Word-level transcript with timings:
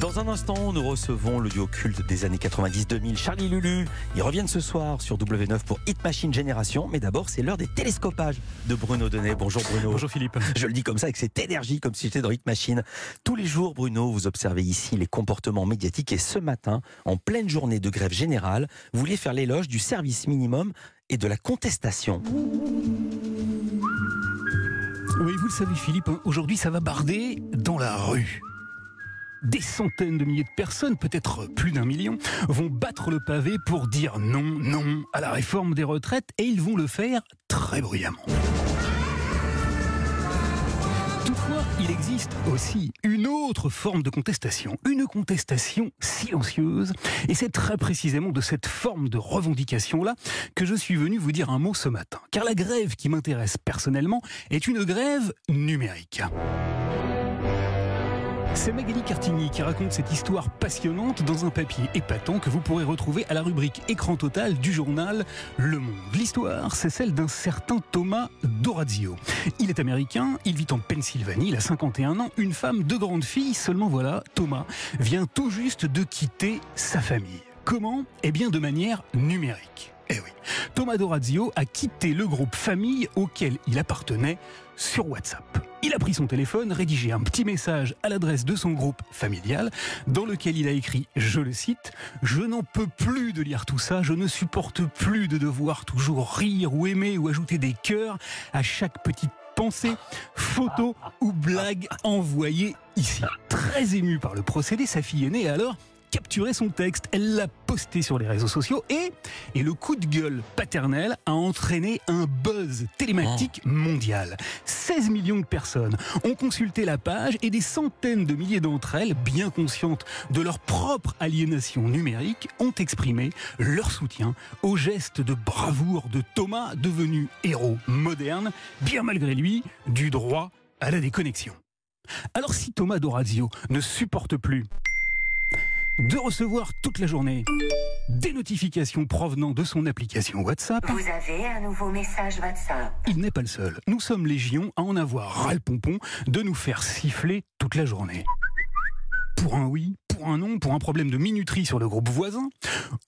Dans 0.00 0.18
un 0.18 0.28
instant, 0.28 0.72
nous 0.72 0.82
recevons 0.82 1.38
le 1.38 1.50
duo 1.50 1.66
culte 1.66 2.06
des 2.06 2.24
années 2.24 2.38
90-2000, 2.38 3.16
Charlie 3.16 3.48
Lulu. 3.48 3.86
Ils 4.14 4.22
reviennent 4.22 4.48
ce 4.48 4.60
soir 4.60 5.02
sur 5.02 5.18
W9 5.18 5.58
pour 5.64 5.78
Hit 5.86 6.02
Machine 6.02 6.32
Génération. 6.32 6.88
Mais 6.90 7.00
d'abord, 7.00 7.28
c'est 7.28 7.42
l'heure 7.42 7.58
des 7.58 7.66
télescopages 7.66 8.36
de 8.66 8.74
Bruno 8.74 9.10
Donnet. 9.10 9.34
Bonjour 9.34 9.62
Bruno. 9.70 9.90
Bonjour 9.90 10.10
Philippe. 10.10 10.38
Je 10.56 10.66
le 10.66 10.72
dis 10.72 10.82
comme 10.82 10.96
ça 10.96 11.06
avec 11.06 11.18
cette 11.18 11.38
énergie, 11.38 11.80
comme 11.80 11.94
si 11.94 12.06
j'étais 12.06 12.22
dans 12.22 12.30
Hit 12.30 12.46
Machine. 12.46 12.82
Tous 13.24 13.36
les 13.36 13.44
jours, 13.44 13.74
Bruno, 13.74 14.10
vous 14.10 14.26
observez 14.26 14.62
ici 14.62 14.96
les 14.96 15.06
comportements 15.06 15.66
médiatiques. 15.66 16.12
Et 16.12 16.18
ce 16.18 16.38
matin, 16.38 16.80
en 17.04 17.18
pleine 17.18 17.48
journée 17.48 17.78
de 17.78 17.90
grève 17.90 18.12
générale, 18.12 18.68
vous 18.94 19.00
vouliez 19.00 19.18
faire 19.18 19.34
l'éloge 19.34 19.68
du 19.68 19.78
service 19.78 20.28
minimum 20.28 20.72
et 21.10 21.18
de 21.18 21.28
la 21.28 21.36
contestation. 21.36 22.22
Oui, 25.20 25.32
vous 25.38 25.46
le 25.46 25.52
savez 25.52 25.74
Philippe, 25.74 26.10
aujourd'hui 26.24 26.56
ça 26.56 26.70
va 26.70 26.80
barder 26.80 27.42
dans 27.52 27.78
la 27.78 27.96
rue. 27.96 28.40
Des 29.46 29.60
centaines 29.60 30.18
de 30.18 30.24
milliers 30.24 30.42
de 30.42 30.48
personnes, 30.56 30.96
peut-être 30.96 31.46
plus 31.46 31.70
d'un 31.70 31.84
million, 31.84 32.18
vont 32.48 32.66
battre 32.66 33.12
le 33.12 33.20
pavé 33.24 33.52
pour 33.64 33.86
dire 33.86 34.18
non, 34.18 34.42
non 34.42 35.04
à 35.12 35.20
la 35.20 35.30
réforme 35.30 35.72
des 35.72 35.84
retraites 35.84 36.30
et 36.36 36.42
ils 36.42 36.60
vont 36.60 36.76
le 36.76 36.88
faire 36.88 37.20
très 37.46 37.80
bruyamment. 37.80 38.24
Toutefois, 41.24 41.62
il 41.80 41.92
existe 41.92 42.32
aussi 42.52 42.90
une 43.04 43.28
autre 43.28 43.68
forme 43.68 44.02
de 44.02 44.10
contestation, 44.10 44.78
une 44.84 45.06
contestation 45.06 45.92
silencieuse. 46.00 46.92
Et 47.28 47.34
c'est 47.34 47.50
très 47.50 47.76
précisément 47.76 48.30
de 48.30 48.40
cette 48.40 48.66
forme 48.66 49.08
de 49.08 49.18
revendication-là 49.18 50.16
que 50.56 50.64
je 50.64 50.74
suis 50.74 50.96
venu 50.96 51.18
vous 51.18 51.30
dire 51.30 51.50
un 51.50 51.60
mot 51.60 51.72
ce 51.72 51.88
matin. 51.88 52.18
Car 52.32 52.42
la 52.42 52.54
grève 52.54 52.96
qui 52.96 53.08
m'intéresse 53.08 53.58
personnellement 53.58 54.22
est 54.50 54.66
une 54.66 54.82
grève 54.82 55.32
numérique. 55.48 56.22
C'est 58.56 58.72
Magali 58.72 59.02
Cartigny 59.02 59.50
qui 59.50 59.62
raconte 59.62 59.92
cette 59.92 60.10
histoire 60.10 60.48
passionnante 60.50 61.22
dans 61.22 61.44
un 61.44 61.50
papier 61.50 61.84
épatant 61.94 62.38
que 62.38 62.48
vous 62.48 62.58
pourrez 62.58 62.84
retrouver 62.84 63.26
à 63.28 63.34
la 63.34 63.42
rubrique 63.42 63.82
Écran 63.86 64.16
total 64.16 64.54
du 64.54 64.72
journal 64.72 65.24
Le 65.58 65.78
Monde. 65.78 65.94
L'histoire, 66.14 66.74
c'est 66.74 66.88
celle 66.88 67.12
d'un 67.12 67.28
certain 67.28 67.80
Thomas 67.92 68.28
Dorazio. 68.42 69.14
Il 69.60 69.68
est 69.68 69.78
américain, 69.78 70.38
il 70.46 70.56
vit 70.56 70.66
en 70.70 70.78
Pennsylvanie, 70.78 71.48
il 71.48 71.56
a 71.56 71.60
51 71.60 72.18
ans, 72.18 72.30
une 72.38 72.54
femme, 72.54 72.82
deux 72.82 72.98
grandes 72.98 73.24
filles, 73.24 73.54
seulement 73.54 73.88
voilà, 73.88 74.24
Thomas 74.34 74.64
vient 74.98 75.26
tout 75.26 75.50
juste 75.50 75.84
de 75.84 76.02
quitter 76.02 76.60
sa 76.74 77.00
famille. 77.00 77.42
Comment? 77.64 78.04
Eh 78.22 78.32
bien 78.32 78.48
de 78.48 78.58
manière 78.58 79.04
numérique. 79.14 79.92
Eh 80.08 80.14
oui, 80.14 80.30
Thomas 80.74 80.96
Dorazio 80.96 81.52
a 81.56 81.64
quitté 81.64 82.14
le 82.14 82.26
groupe 82.26 82.54
famille 82.54 83.08
auquel 83.16 83.58
il 83.66 83.78
appartenait 83.78 84.38
sur 84.76 85.08
WhatsApp. 85.08 85.58
Il 85.82 85.94
a 85.94 85.98
pris 85.98 86.14
son 86.14 86.26
téléphone, 86.26 86.72
rédigé 86.72 87.12
un 87.12 87.20
petit 87.20 87.44
message 87.44 87.94
à 88.02 88.08
l'adresse 88.08 88.44
de 88.44 88.54
son 88.56 88.70
groupe 88.70 89.02
familial, 89.10 89.70
dans 90.06 90.24
lequel 90.24 90.56
il 90.56 90.68
a 90.68 90.70
écrit, 90.70 91.08
je 91.16 91.40
le 91.40 91.52
cite, 91.52 91.92
Je 92.22 92.42
n'en 92.42 92.62
peux 92.62 92.86
plus 92.86 93.32
de 93.32 93.42
lire 93.42 93.66
tout 93.66 93.78
ça, 93.78 94.02
je 94.02 94.12
ne 94.12 94.26
supporte 94.26 94.82
plus 94.84 95.28
de 95.28 95.38
devoir 95.38 95.84
toujours 95.84 96.34
rire 96.34 96.74
ou 96.74 96.86
aimer 96.86 97.18
ou 97.18 97.28
ajouter 97.28 97.58
des 97.58 97.74
cœurs 97.82 98.18
à 98.52 98.62
chaque 98.62 99.02
petite 99.02 99.30
pensée, 99.54 99.92
photo 100.34 100.94
ou 101.20 101.32
blague 101.32 101.88
envoyée 102.04 102.76
ici. 102.96 103.22
Très 103.48 103.96
émue 103.96 104.18
par 104.18 104.34
le 104.34 104.42
procédé, 104.42 104.86
sa 104.86 105.02
fille 105.02 105.24
aînée 105.24 105.48
a 105.48 105.54
alors 105.54 105.76
capturé 106.10 106.52
son 106.52 106.68
texte, 106.68 107.08
elle 107.12 107.34
l'a 107.34 107.48
posté 107.76 108.00
sur 108.00 108.18
les 108.18 108.26
réseaux 108.26 108.48
sociaux 108.48 108.82
et, 108.88 109.12
et 109.54 109.62
le 109.62 109.74
coup 109.74 109.96
de 109.96 110.06
gueule 110.06 110.42
paternel 110.56 111.14
a 111.26 111.34
entraîné 111.34 112.00
un 112.08 112.24
buzz 112.24 112.86
télématique 112.96 113.60
mondial. 113.66 114.38
16 114.64 115.10
millions 115.10 115.40
de 115.40 115.44
personnes 115.44 115.94
ont 116.24 116.34
consulté 116.34 116.86
la 116.86 116.96
page 116.96 117.36
et 117.42 117.50
des 117.50 117.60
centaines 117.60 118.24
de 118.24 118.34
milliers 118.34 118.60
d'entre 118.60 118.94
elles, 118.94 119.12
bien 119.12 119.50
conscientes 119.50 120.06
de 120.30 120.40
leur 120.40 120.58
propre 120.58 121.14
aliénation 121.20 121.82
numérique, 121.82 122.48
ont 122.60 122.72
exprimé 122.72 123.28
leur 123.58 123.90
soutien 123.90 124.34
au 124.62 124.78
geste 124.78 125.20
de 125.20 125.34
bravoure 125.34 126.08
de 126.08 126.22
Thomas, 126.34 126.74
devenu 126.76 127.28
héros 127.44 127.76
moderne, 127.86 128.52
bien 128.80 129.02
malgré 129.02 129.34
lui, 129.34 129.62
du 129.86 130.08
droit 130.08 130.50
à 130.80 130.90
la 130.90 131.00
déconnexion. 131.00 131.52
Alors 132.32 132.54
si 132.54 132.72
Thomas 132.72 133.00
Dorazio 133.00 133.50
ne 133.68 133.80
supporte 133.80 134.38
plus 134.38 134.64
de 135.98 136.18
recevoir 136.18 136.72
toute 136.82 136.98
la 136.98 137.06
journée 137.06 137.44
des 138.08 138.32
notifications 138.32 139.06
provenant 139.06 139.52
de 139.52 139.64
son 139.64 139.86
application 139.86 140.40
WhatsApp. 140.40 140.84
Vous 140.90 141.08
avez 141.08 141.46
un 141.46 141.60
nouveau 141.60 141.90
message 141.90 142.38
WhatsApp. 142.38 142.92
Il 143.06 143.18
n'est 143.18 143.30
pas 143.30 143.40
le 143.40 143.46
seul. 143.46 143.80
Nous 143.88 144.00
sommes 144.00 144.26
légion 144.26 144.72
à 144.76 144.82
en 144.82 144.96
avoir 144.96 145.44
ras 145.44 145.54
le 145.54 145.60
pompon 145.60 145.98
de 146.26 146.42
nous 146.42 146.54
faire 146.54 146.82
siffler 146.82 147.44
toute 147.58 147.74
la 147.74 147.86
journée. 147.86 148.24
Pour 149.38 149.56
un 149.56 149.66
oui, 149.66 149.96
pour 150.08 150.28
un 150.28 150.38
non, 150.38 150.58
pour 150.58 150.72
un 150.74 150.78
problème 150.78 151.10
de 151.10 151.18
minuterie 151.18 151.66
sur 151.66 151.78
le 151.78 151.88
groupe 151.88 152.08
voisin, 152.08 152.48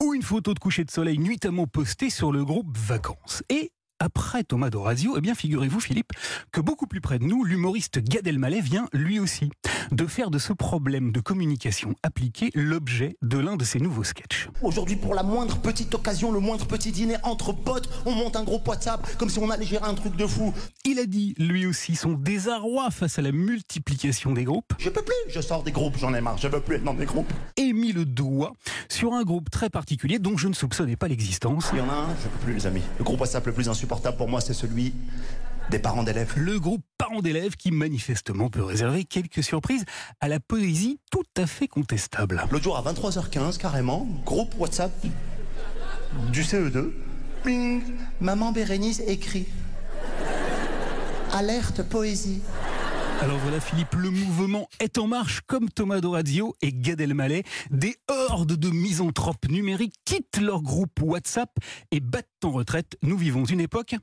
ou 0.03 0.15
une 0.15 0.23
photo 0.23 0.55
de 0.55 0.59
coucher 0.59 0.85
de 0.85 0.91
soleil 0.91 1.19
nuitamment 1.19 1.67
postée 1.67 2.11
sur 2.11 2.33
le 2.33 2.45
groupe 2.45 2.77
vacances. 2.77 3.43
Et 3.51 3.71
après 4.01 4.45
Thomas 4.45 4.71
Dorazio, 4.71 5.17
eh 5.17 5.21
bien 5.21 5.35
figurez-vous 5.35 5.81
Philippe 5.81 6.13
que 6.53 6.61
beaucoup 6.61 6.87
plus 6.87 7.01
près 7.01 7.19
de 7.19 7.25
nous, 7.25 7.45
l'humoriste 7.45 7.99
Gad 7.99 8.27
Elmaleh 8.27 8.61
vient 8.61 8.89
lui 8.93 9.19
aussi 9.19 9.51
de 9.91 10.07
faire 10.07 10.31
de 10.31 10.39
ce 10.39 10.53
problème 10.53 11.13
de 11.13 11.21
communication 11.21 11.95
appliqué 12.03 12.51
l'objet 12.55 13.17
de 13.23 13.39
l'un 13.39 13.57
de 13.57 13.65
ses 13.65 13.81
nouveaux 13.81 14.05
sketchs. 14.05 14.49
Aujourd'hui, 14.63 14.97
pour 14.97 15.15
la 15.15 15.23
moindre 15.23 15.59
petite 15.59 15.95
occasion, 15.95 16.31
le 16.33 16.41
moindre 16.41 16.67
petit 16.67 16.93
dîner 16.93 17.17
entre 17.23 17.53
potes, 17.53 17.89
on 18.07 18.13
monte 18.13 18.37
un 18.37 18.45
groupe 18.45 18.67
WhatsApp 18.69 19.07
comme 19.17 19.31
si 19.31 19.39
on 19.39 19.51
allait 19.51 19.65
gérer 19.67 19.87
un 19.87 19.95
truc 19.95 20.17
de 20.17 20.27
fou. 20.27 20.53
Il 20.85 20.99
a 20.99 21.07
dit 21.07 21.35
lui 21.39 21.67
aussi 21.67 21.97
son 21.97 22.13
désarroi 22.13 22.91
face 22.91 23.19
à 23.19 23.23
la 23.23 23.33
multiplication 23.33 24.33
des 24.33 24.45
groupes 24.45 24.73
Je 24.79 24.91
peux 24.91 25.03
plus, 25.03 25.15
je 25.29 25.41
sors 25.41 25.63
des 25.63 25.73
groupes, 25.73 25.97
j'en 25.99 26.15
ai 26.15 26.21
marre, 26.21 26.39
je 26.39 26.49
veux 26.49 26.61
plus 26.61 26.77
être 26.77 26.85
dans 26.85 26.95
des 26.95 27.07
groupes. 27.07 27.33
et 27.57 27.73
mis 27.73 27.93
le 27.93 28.05
doigt 28.05 28.53
sur 28.93 29.15
un 29.15 29.23
groupe 29.23 29.51
très 29.51 29.71
particulier 29.71 30.19
dont 30.19 30.37
je 30.37 30.49
ne 30.49 30.55
soupçonnais 30.55 30.97
pas 30.97 31.09
l'existence. 31.09 31.71
Il 31.73 31.79
y 31.79 31.83
en 31.83 31.89
a 31.89 31.95
un, 31.95 32.09
je 32.23 32.29
peux 32.29 32.39
plus 32.45 32.55
les 32.55 32.67
amis. 32.67 32.83
Le 32.99 33.05
groupe 33.05 33.21
WhatsApp 33.21 33.47
le 33.47 33.53
plus 33.53 33.69
insupportable 33.69 34.17
pour 34.17 34.29
moi, 34.29 34.41
c'est 34.41 34.55
celui 34.55 34.95
des 35.71 35.79
parents 35.79 36.03
d'élèves. 36.03 36.33
Le 36.37 36.59
groupe 36.59 36.83
parents 36.97 37.21
d'élèves 37.21 37.57
qui 37.57 37.71
manifestement 37.71 38.49
peut 38.49 38.63
réserver 38.63 39.05
quelques 39.05 39.43
surprises 39.43 39.85
à 40.21 40.29
la 40.29 40.41
poésie 40.41 40.99
tout 41.11 41.25
à 41.37 41.47
fait 41.47 41.69
contestable. 41.69 42.43
L'autre 42.51 42.65
jour 42.65 42.77
à 42.77 42.93
23h15, 42.93 43.59
carrément, 43.59 44.07
groupe 44.25 44.55
WhatsApp 44.59 44.93
du 46.33 46.43
CE2. 46.43 46.91
Ping 47.45 47.83
Maman 48.21 48.53
Bérénice 48.53 49.01
écrit. 49.07 49.47
Alerte 51.33 51.83
poésie. 51.83 52.41
Alors 53.21 53.39
voilà 53.39 53.59
Philippe, 53.59 53.95
le 53.95 54.11
mouvement 54.11 54.69
est 54.79 54.97
en 54.97 55.09
marche 55.09 55.41
comme 55.47 55.69
Thomas 55.69 56.01
Dorazio 56.01 56.55
et 56.63 56.73
Gad 56.73 57.01
Elmaleh. 57.01 57.43
Des 57.71 57.97
hordes 58.07 58.55
de 58.55 58.71
misanthropes 58.71 59.49
numériques 59.49 59.97
quittent 60.05 60.41
leur 60.41 60.63
groupe 60.63 61.01
WhatsApp 61.03 61.51
et 61.91 61.99
battent 61.99 62.29
en 62.45 62.53
retraite. 62.53 62.97
Nous 63.03 63.17
vivons 63.17 63.45
une 63.45 63.61
époque 63.61 63.97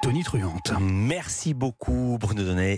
tonitruante. 0.00 0.72
Merci 0.80 1.54
beaucoup 1.54 2.18
Bruno 2.20 2.44
Donnet. 2.44 2.76